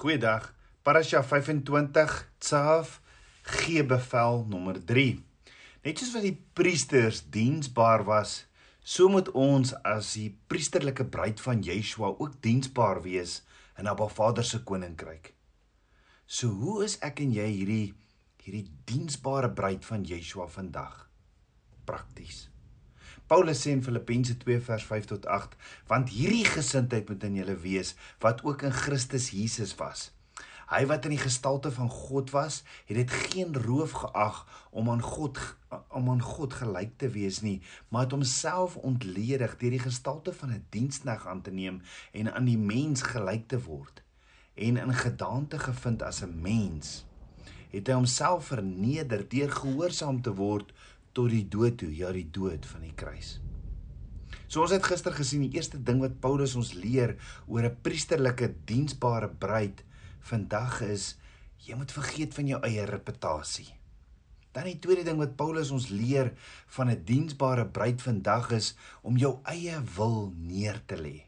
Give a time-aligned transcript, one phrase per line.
[0.00, 0.54] Goeiedag.
[0.82, 3.02] Parasha 25 Tsaaf
[3.42, 5.18] gee bevel nommer 3.
[5.84, 8.46] Net soos wat die priesters diensbaar was,
[8.80, 13.42] so moet ons as die priesterlike bruid van Yeshua ook diensbaar wees
[13.76, 15.34] in Abba Vader se koninkryk.
[16.24, 17.92] So hoe is ek en jy hierdie
[18.40, 21.10] hierdie diensbare bruid van Yeshua vandag?
[21.84, 22.46] Prakties.
[23.30, 25.52] Paulus sê in Filippense 2 vers 5 tot 8,
[25.86, 27.92] want hierdie gesindheid moet in julle wees
[28.24, 30.08] wat ook in Christus Jesus was.
[30.72, 34.40] Hy wat in die gestalte van God was, het dit geen roof geag
[34.74, 35.38] om aan God
[35.94, 40.50] om aan God gelyk te wees nie, maar het homself ontledig deur die gestalte van
[40.50, 44.02] 'n diensknegt aan te neem en aan die mens gelyk te word.
[44.54, 47.04] En in gedaante gevind as 'n mens,
[47.70, 50.72] het hy homself verneder deur gehoorsaam te word
[51.12, 53.38] tot die dood toe, ja die dood van die kruis.
[54.50, 58.54] So ons het gister gesien die eerste ding wat Paulus ons leer oor 'n priesterlike
[58.66, 59.84] diensbare bruid
[60.20, 61.16] vandag is
[61.66, 63.68] jy moet vergeet van jou eie reputasie.
[64.52, 66.32] Dan die tweede ding wat Paulus ons leer
[66.66, 71.26] van 'n diensbare bruid vandag is om jou eie wil neer te lê.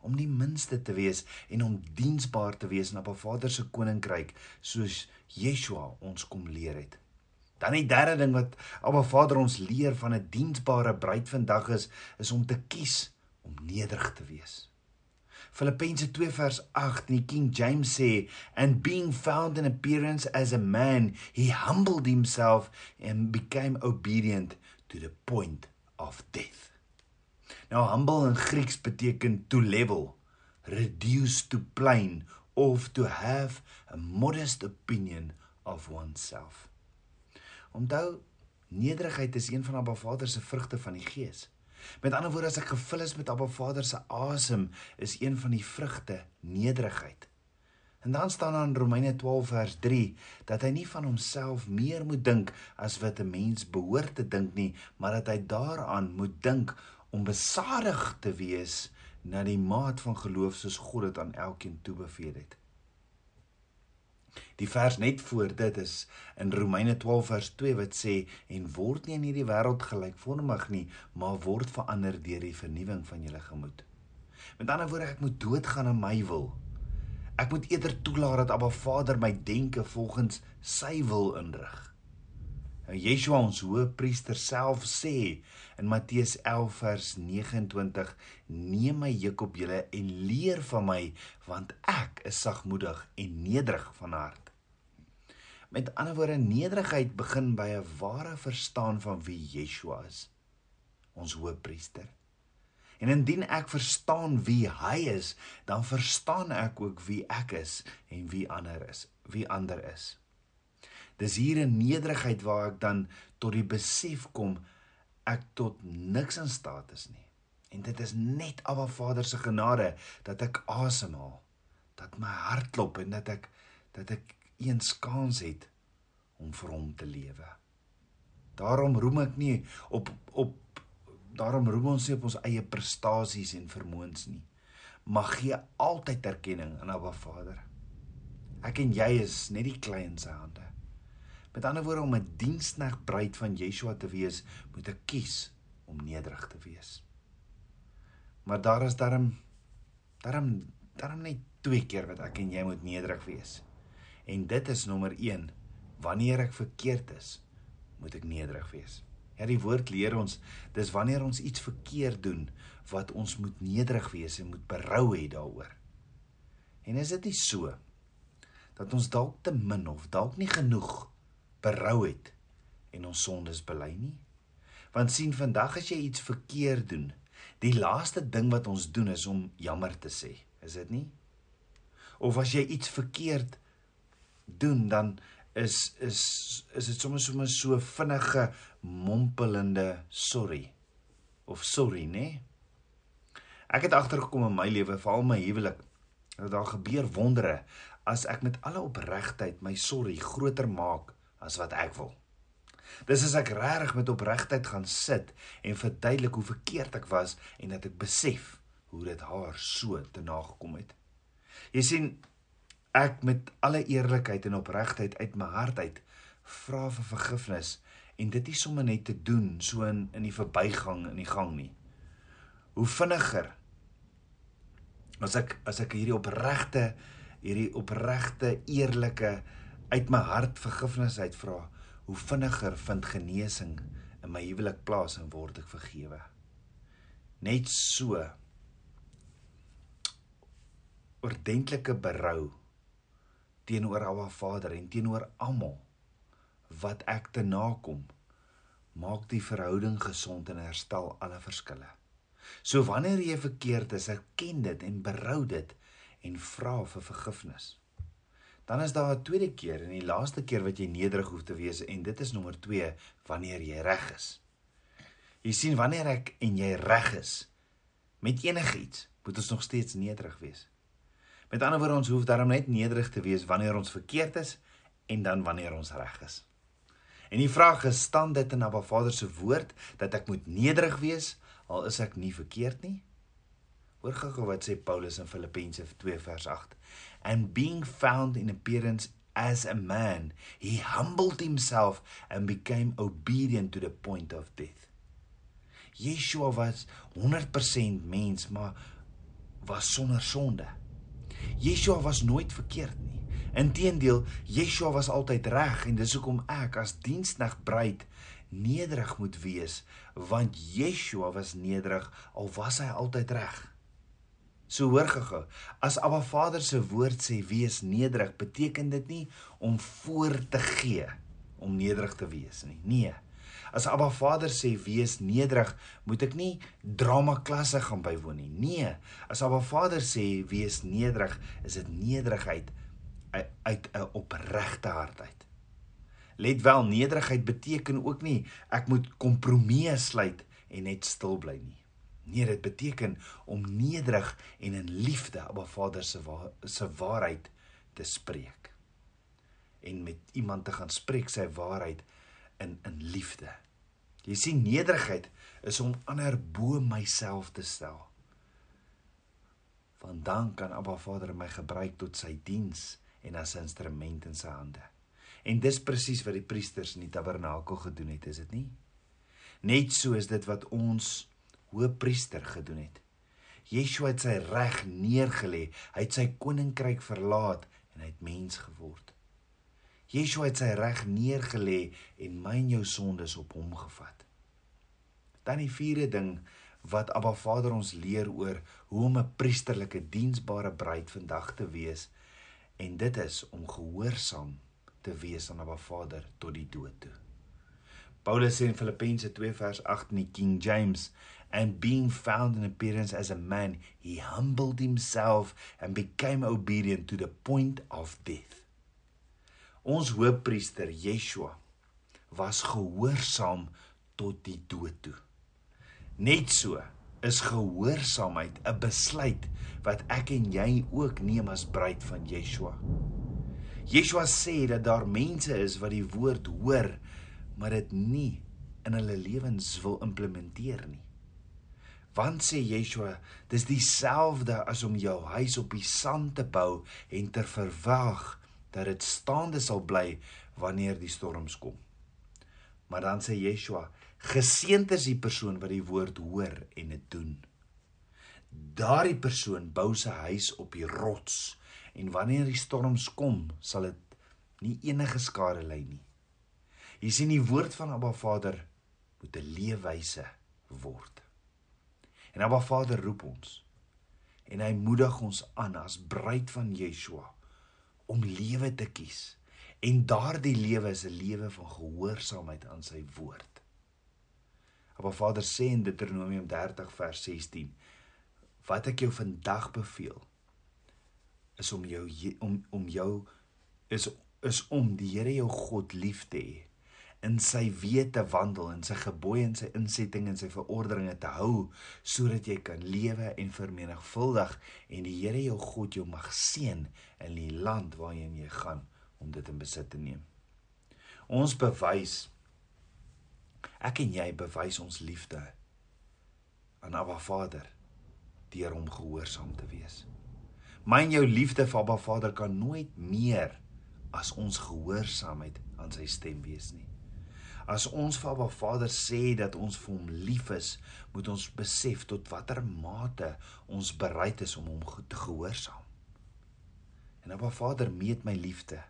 [0.00, 4.34] Om die minste te wees en om diensbaar te wees na 'n Vader se koninkryk
[4.60, 6.98] soos Yeshua ons kom leer het.
[7.58, 11.88] Dan die derde ding wat Abba Vader ons leer van 'n diensbare bruid vandag is,
[12.18, 14.70] is om te kies om nederig te wees.
[15.50, 20.52] Filippense 2 vers 8 in die King James sê and being found in appearance as
[20.52, 24.56] a man he humbled himself and became obedient
[24.88, 26.70] to the point of death.
[27.70, 30.16] Nou humble in Grieks beteken to level,
[30.64, 35.32] reduce to plain of to have a modest opinion
[35.64, 36.68] of oneself.
[37.70, 38.20] Onthou,
[38.68, 41.48] nederigheid is een van Abba Vader se vrugte van die Gees.
[42.00, 45.50] Met ander woorde, as ek gevul is met Abba Vader se asem, is een van
[45.50, 47.28] die vrugte nederigheid.
[47.98, 52.04] En dan staan daar in Romeine 12 vers 3 dat hy nie van homself meer
[52.06, 56.42] moet dink as wat 'n mens behoort te dink nie, maar dat hy daaraan moet
[56.42, 56.74] dink
[57.10, 58.90] om besadig te wees
[59.22, 62.57] na die maat van geloof soos God dit aan elkeen toebeveel het.
[64.58, 68.14] Die vers net voor dit is in Romeine 12 vers 2 wat sê
[68.50, 73.22] en word nie in hierdie wêreld gelykvormig nie, maar word verander deur die vernuwing van
[73.22, 73.84] julle gemoed.
[74.58, 76.50] Met ander woorde, ek moet doodgaan aan my wil.
[77.38, 81.87] Ek moet eerder toelaat dat Abba Vader my denke volgens sy wil inrig.
[82.88, 85.42] En Yeshua ons hoëpriester self sê
[85.76, 88.12] in Matteus 11 vers 29:
[88.46, 91.02] "Neem my juk op julle en leer van my,
[91.44, 94.48] want ek is sagmoedig en nederig van hart."
[95.68, 100.30] Met ander woorde, nederigheid begin by 'n ware verstaan van wie Yeshua is,
[101.12, 102.08] ons hoëpriester.
[102.98, 108.28] En indien ek verstaan wie hy is, dan verstaan ek ook wie ek is en
[108.28, 110.16] wie ander is, wie ander is.
[111.18, 113.06] Dis hier in nederigheid waar ek dan
[113.42, 114.58] tot die besef kom
[115.28, 117.24] ek tot niks in staat is nie.
[117.74, 119.92] En dit is net Abba Vader se genade
[120.24, 121.36] dat ek asemhaal,
[122.00, 123.50] dat my hart klop en dat ek
[123.96, 125.66] dat ek eens kans het
[126.38, 127.48] om vir hom te lewe.
[128.58, 129.56] Daarom roem ek nie
[129.94, 130.54] op op
[131.38, 134.42] daarom roem ons nie op ons eie prestasies en vermoëns nie.
[135.08, 137.60] Mag gee altyd erkenning aan Abba Vader.
[138.66, 140.64] Ek en jy is net die klein se hande.
[141.58, 145.52] Met ander woorde om 'n diensknegt bruid van Yeshua te wees, moet ek kies
[145.84, 147.02] om nederig te wees.
[148.42, 149.38] Maar daar is daarom
[150.22, 153.62] daarom daarom net twee keer wat ek en jy moet nederig wees.
[154.24, 155.50] En dit is nommer 1,
[156.00, 157.42] wanneer ek verkeerd is,
[157.98, 159.02] moet ek nederig wees.
[159.34, 160.38] Ja, die woord leer ons,
[160.72, 162.48] dis wanneer ons iets verkeerd doen
[162.90, 165.74] wat ons moet nederig wees en moet berou hê daaroor.
[166.82, 167.74] En is dit nie so
[168.74, 171.17] dat ons dalk te min of dalk nie genoeg
[171.64, 172.32] berou het
[172.94, 174.14] en ons sondes bely nie.
[174.94, 177.08] Want sien vandag as jy iets verkeerd doen,
[177.62, 180.32] die laaste ding wat ons doen is om jammer te sê,
[180.64, 181.06] is dit nie?
[182.18, 183.58] Of as jy iets verkeerd
[184.48, 185.18] doen, dan
[185.58, 186.20] is is
[186.78, 188.48] is dit sommer sommer so vinnige
[188.80, 190.72] mompelende sorry
[191.48, 192.40] of sorry, nê?
[193.68, 195.80] Ek het agtergekom in my lewe, veral my huwelik,
[196.36, 197.62] dat daar gebeur wondere
[198.08, 201.12] as ek met alle opregtheid my sorry groter maak
[201.44, 202.12] as wat ek wil.
[203.08, 207.74] Dis as ek regtig met opregtheid gaan sit en verduidelik hoe verkeerd ek was en
[207.74, 208.56] dat ek besef
[208.92, 210.94] hoe dit haar so te nagekom het.
[211.76, 212.08] Jy sien
[212.96, 216.00] ek met alle eerlikheid en opregtheid uit my hart uit
[216.48, 217.76] vra vir vergifnis
[218.18, 221.52] en dit is sommer net te doen so in in die verbygang in die gang
[221.58, 221.70] nie.
[222.74, 223.52] Hoe vinniger
[225.20, 226.92] as ek as ek hierdie opregte
[227.44, 229.38] hierdie opregte, eerlike
[229.88, 231.70] uit my hart vergifnis uitvra,
[232.04, 233.78] hoe vinniger vind genesing
[234.22, 236.20] in my huwelik plaas en word ek vergewe.
[237.44, 238.20] Net so
[241.24, 242.50] ordentlike berou
[243.68, 245.76] teenoor Abba Vader en teenoor almal
[246.82, 248.04] wat ek te nakom
[248.98, 251.88] maak die verhouding gesond en herstel alle verskille.
[252.62, 255.74] So wanneer jy verkeerd is, erken dit en berou dit
[256.28, 257.76] en vra vir vergifnis.
[258.68, 261.54] Dan is daar 'n tweede keer en die laaste keer wat jy nederig hoef te
[261.54, 262.94] wees en dit is nommer 2
[263.26, 264.42] wanneer jy reg is.
[265.40, 267.48] Jy sien wanneer ek en jy reg is
[268.20, 270.68] met enigiets, moet ons nog steeds nederig wees.
[271.50, 274.58] Met ander woorde ons hoef daarom net nederig te wees wanneer ons verkeerd is
[275.06, 276.44] en dan wanneer ons reg is.
[277.30, 280.98] En die vraag is, staan dit in Abba Vader se woord dat ek moet nederig
[280.98, 283.02] wees al is ek nie verkeerd nie?
[284.08, 286.76] Hoor gou wat sê Paulus in Filippense 2 vers 8.
[287.28, 292.00] And being found in appearance as a man, he humbled himself
[292.30, 294.88] and became obedient to the point of death.
[296.00, 296.86] Yeshua was
[297.20, 298.72] 100% mens, maar
[299.66, 300.66] was sonder sonde.
[301.60, 303.20] Yeshua was nooit verkeerd nie.
[303.52, 308.08] Inteendeel, Yeshua was altyd reg en dis hoekom ek as diensknegt bruid
[308.48, 309.82] nederig moet wees,
[310.14, 313.66] want Yeshua was nederig al was hy altyd reg.
[314.68, 315.44] So hoor gou,
[315.80, 319.24] as Abba Vader se woord sê wees nederig, beteken dit nie
[319.64, 321.06] om voor te gee
[321.58, 322.76] om nederig te wees nie.
[322.84, 323.14] Nee.
[323.72, 325.72] As Abba Vader sê wees nederig,
[326.04, 328.52] moet ek nie drama klasse gaan bywoon nie.
[328.52, 328.92] Nee.
[329.32, 332.70] As Abba Vader sê wees nederig, is dit nederigheid
[333.32, 335.46] uit 'n opregte hart uit.
[336.36, 341.87] Let wel, nederigheid beteken ook nie ek moet kompromieë sluit en net stil bly nie.
[342.28, 347.50] Nee, dit beteken om nederig en in liefde op 'n Vader se wa se waarheid
[347.92, 348.72] te spreek.
[349.80, 352.02] En met iemand te gaan spreek sy waarheid
[352.56, 353.50] in in liefde.
[354.22, 355.30] Jy sien nederigheid
[355.62, 358.06] is om ander bo myself te stel.
[359.98, 364.34] Want dan kan Abba Vader my gebruik tot sy diens en as 'n instrument in
[364.34, 364.82] sy hande.
[365.42, 368.68] En dis presies wat die priesters in die tabernakel gedoen het, is dit nie?
[369.60, 371.28] Net so is dit wat ons
[371.72, 373.00] hoëpriester gedoen het.
[373.68, 379.12] Yeshua het sy reg neergelê, hy het sy koninkryk verlaat en hy het mens geword.
[380.08, 381.90] Yeshua het sy reg neergelê
[382.24, 384.24] en my en jou sondes op hom gevat.
[385.44, 386.32] Dan die vierde ding
[386.88, 392.08] wat Abba Vader ons leer oor hoe om 'n priesterlike diensbare bruid vandag te wees
[392.76, 394.58] en dit is om gehoorsaam
[395.00, 397.27] te wees aan Abba Vader tot die dood toe.
[398.28, 401.06] Paulus sê in Filippense 2 vers 8 in die King James
[401.50, 407.16] and being found in appearance as a man he humbled himself and became obedient to
[407.16, 408.60] the point of death.
[409.82, 411.54] Ons hoofpriester Yeshua
[412.36, 413.70] was gehoorsaam
[414.20, 415.16] tot die dood toe.
[416.20, 416.84] Net so
[417.24, 419.48] is gehoorsaamheid 'n besluit
[419.88, 422.76] wat ek en jy ook neem as bruid van Yeshua.
[423.88, 426.92] Yeshua sê dat daar mense is wat die woord hoor,
[427.58, 428.40] maar dit nie
[428.86, 431.02] in hulle lewens wil implementeer nie.
[432.16, 433.18] Want sê Yeshua,
[433.50, 438.24] dis dieselfde as om jou huis op die sand te bou en te verwag
[438.74, 440.18] dat dit staande sal bly
[440.58, 441.76] wanneer die storms kom.
[442.88, 443.86] Maar dan sê Yeshua,
[444.18, 447.36] Geseënd is die persoon wat die woord hoor en dit doen.
[448.50, 451.54] Daardie persoon bou sy huis op die rots
[451.94, 454.18] en wanneer die storms kom, sal dit
[454.66, 456.02] nie enige skade ly nie.
[456.98, 458.56] Jy sien die woord van Abba Vader
[459.20, 460.24] moet 'n leefwyse
[460.82, 461.22] word.
[462.34, 463.64] En Abba Vader roep ons
[464.44, 467.34] en hy moedig ons aan as bruid van Yeshua
[468.06, 469.38] om lewe te kies.
[469.80, 473.62] En daardie lewe is 'n lewe van gehoorsaamheid aan sy woord.
[474.96, 477.76] Abba Vader sê in Deuteronomium 30 vers 16:
[478.66, 480.26] Wat ek jou vandag beveel
[481.56, 483.26] is om jou om om jou
[483.88, 484.08] is
[484.40, 486.67] is om die Here jou God lief te hê
[487.26, 491.32] in sy weë te wandel en sy gebooie en sy insetting en sy verordeninge te
[491.38, 491.66] hou
[492.06, 494.54] sodat jy kan lewe en vermenigvuldig
[494.88, 496.86] en die Here jou God jou mag seën
[497.26, 498.84] in die land waarheen jy gaan
[499.18, 500.22] om dit in besit te neem.
[501.26, 502.28] Ons bewys
[503.78, 505.40] Ek en jy bewys ons liefde
[506.82, 507.66] aan Abba Vader
[508.54, 510.02] deur hom gehoorsaam te wees.
[510.88, 513.58] My en jou liefde vir Abba Vader kan nooit meer
[514.14, 516.86] as ons gehoorsaamheid aan sy stem wees nie.
[517.68, 520.70] As ons vir Abba Vader sê dat ons vir hom lief is,
[521.12, 523.34] moet ons besef tot watter mate
[523.68, 525.84] ons bereid is om hom te gehoorsaam.
[527.26, 528.80] En Abba Vader meet my liefde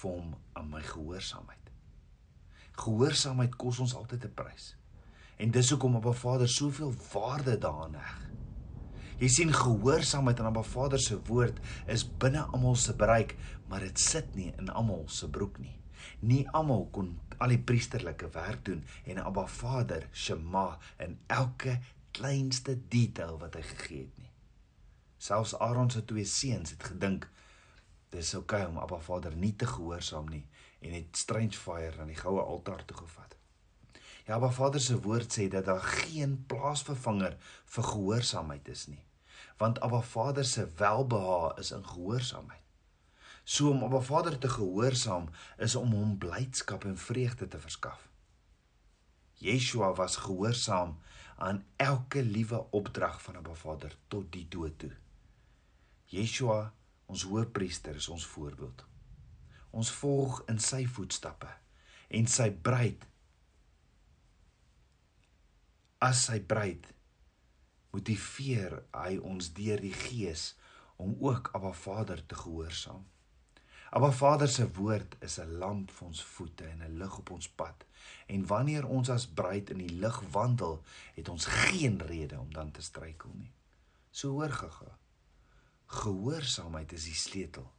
[0.00, 1.68] vir hom aan my gehoorsaamheid.
[2.80, 4.74] Gehoorsaamheid kos ons altyd 'n prys.
[5.36, 8.30] En dis hoekom Abba Vader soveel waarde daaraan heg.
[9.18, 13.36] Jy sien gehoorsaamheid aan Abba Vader se woord is binne almal se bereik,
[13.68, 15.77] maar dit sit nie in almal se broek nie.
[16.20, 21.78] Nie almal kon al die priesterlike werk doen en Abba Vader Shema in elke
[22.10, 24.32] kleinste detail wat hy gegee het nie.
[25.18, 27.28] Selfs Aaron se twee seuns het gedink
[28.12, 30.44] dis oukei okay om Abba Vader nie te gehoorsaam nie
[30.80, 33.36] en het strange fire aan die goue altaar toe gevat.
[34.28, 37.36] Ja, Abba Vader se woord sê dat daar geen plaasvervanger
[37.74, 39.04] vir gehoorsaamheid is nie.
[39.58, 42.67] Want Abba Vader se welbehae is in gehoorsaamheid.
[43.48, 48.02] So om Abba Vader te gehoorsaam is om hom blydskap en vreugde te verskaf.
[49.40, 50.98] Yeshua was gehoorsaam
[51.36, 54.92] aan elke liewe opdrag van Abba Vader tot die dood toe.
[56.12, 56.74] Yeshua,
[57.06, 58.84] ons hoëpriester, is ons voorbeeld.
[59.70, 61.48] Ons volg in sy voetstappe
[62.20, 63.08] en sy bruid
[66.04, 66.84] as sy bruid
[67.96, 70.50] motiveer hy ons deur die gees
[71.00, 73.06] om ook Abba Vader te gehoorsaam.
[73.90, 77.48] Abba Vader se woord is 'n lamp vir ons voete en 'n lig op ons
[77.48, 77.84] pad.
[78.26, 80.82] En wanneer ons as bruid in die lig wandel,
[81.14, 83.52] het ons geen rede om dan te struikel nie.
[84.10, 84.98] So hoor gaga.
[85.86, 87.72] Gehoorsaamheid is die sleutel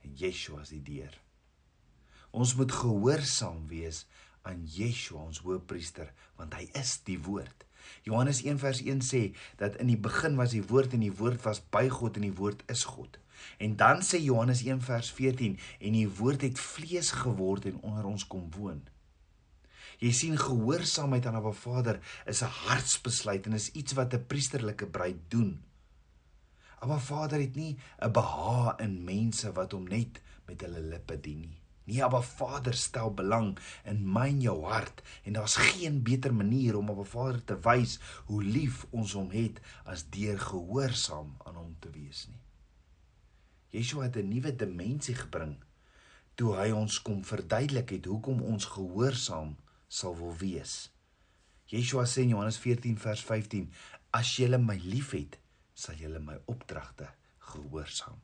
[0.00, 1.20] en Yeshua is die deur.
[2.30, 4.06] Ons moet gehoorsaam wees
[4.42, 7.64] aan Yeshua ons hoëpriester want hy is die woord.
[8.02, 11.42] Johannes 1 vers 1 sê dat in die begin was die woord en die woord
[11.42, 13.21] was by God en die woord is God.
[13.58, 18.04] En dan sê Johannes 1 vers 14 en die woord het vlees geword en onder
[18.04, 18.82] ons kom woon.
[20.02, 24.86] Jy sien gehoorsaamheid aan 'n Vader is 'n hartsbesluit en is iets wat 'n priesterlike
[24.86, 25.62] bruid doen.
[26.82, 31.40] Abba Vader het nie 'n behaag in mense wat hom net met hulle lippe dien
[31.40, 31.60] nie.
[31.84, 36.76] Nee, Abba Vader stel belang in my en jou hart en daar's geen beter manier
[36.76, 41.76] om Abba Vader te wys hoe lief ons hom het as deur gehoorsaam aan hom
[41.78, 42.41] te wees nie.
[43.72, 45.56] Yeshua het 'n nuwe dimensie gebring
[46.34, 49.56] toe hy ons kom verduidelik het hoekom ons gehoorsaam
[49.88, 50.90] sal wil wees.
[51.72, 53.70] Yeshua sê in Johannes 14 vers 15:
[54.10, 55.38] As julle my liefhet,
[55.74, 57.08] sal julle my opdragte
[57.52, 58.20] gehoorsaam.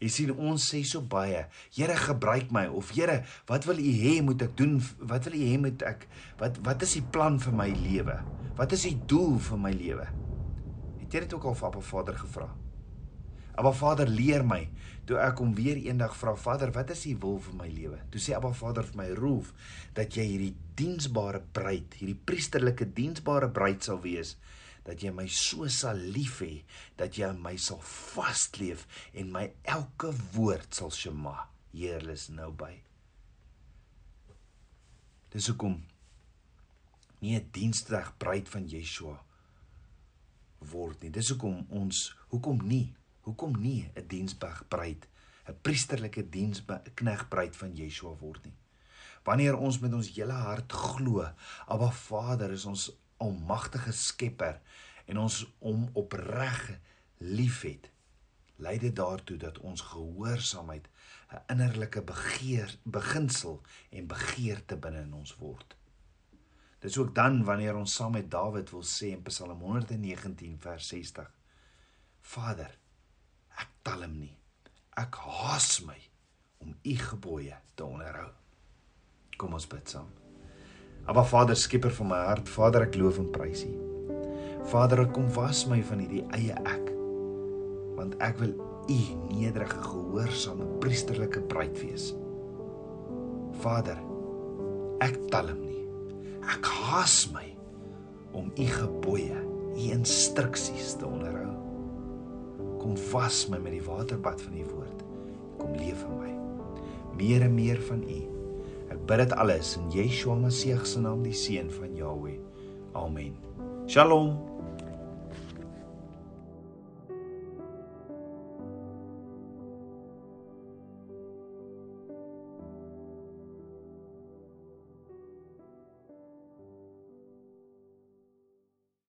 [0.00, 1.42] Jy sien ons sê so baie,
[1.76, 4.78] Here gebruik my of Here, wat wil U hê moet ek doen?
[4.98, 6.08] Wat wil U hê moet ek
[6.40, 8.16] wat wat is die plan vir my lewe?
[8.56, 10.08] Wat is die doel vir my lewe?
[11.02, 12.48] Het jy dit ook al vir Appa Vader gevra?
[13.60, 14.62] Abba Vader leer my.
[15.04, 17.98] Toe ek hom weer eendag vra, Vader, wat is U wil vir my lewe?
[18.12, 19.52] Toe sê Abba Vader vir my, "Roef
[19.94, 24.36] dat jy hierdie diensbare bruid, hierdie priesterlike diensbare bruid sal wees."
[24.84, 26.62] dat jy my so sal lief hê
[26.98, 31.36] dat jy my sal vasleef en my elke woord sal shema
[31.74, 32.72] heerlis nou by
[35.34, 35.76] dis hoekom
[37.20, 39.18] nie 'n dienstreg bruid van Yeshua
[40.72, 42.94] word nie dis hoekom ons hoekom nie
[43.30, 45.06] Hoekom nie 'n diensbruid,
[45.46, 48.56] 'n priesterlike diensknegbruid van Yeshua word nie?
[49.22, 51.28] Wanneer ons met ons hele hart glo,
[51.66, 54.60] Abba Vader is ons almagtige Skepper
[55.06, 56.80] en ons om opreg
[57.18, 57.90] liefhet,
[58.56, 60.88] lei dit daartoe dat ons gehoorsaamheid
[61.30, 65.76] 'n innerlike begeer beginsel en begeerte binne in ons word.
[66.80, 70.88] Dit is ook dan wanneer ons saam met Dawid wil sê in Psalm 119 vers
[70.88, 71.32] 60:
[72.20, 72.79] Vader,
[73.60, 74.32] Ek tel hom nie.
[75.00, 75.98] Ek haas my
[76.64, 78.30] om u gebooie te onderhou.
[79.40, 80.08] Kom ons bid saam.
[81.08, 83.72] Aba Vader, skieper van my hart, Vader, ek loof en prys U.
[84.70, 86.90] Vader, kom was my van hierdie eie ek.
[87.96, 88.52] Want ek wil
[88.90, 88.98] U
[89.30, 92.10] nederige gehoorsame priesterlike bruid wees.
[93.62, 93.98] Vader,
[95.04, 95.84] ek tel hom nie.
[96.50, 97.46] Ek haas my
[98.36, 99.40] om U gebooie,
[99.70, 101.59] U instruksies te onderhou.
[102.80, 105.04] Kom was my met die waterbad van u woord.
[105.60, 106.32] Kom leef in my.
[107.20, 108.20] Meer en meer van u.
[108.90, 112.38] Ek bid dit alles in Yeshua Messie se naam, die seun van Jahweh.
[112.96, 113.36] Amen.
[113.86, 114.49] Shalom.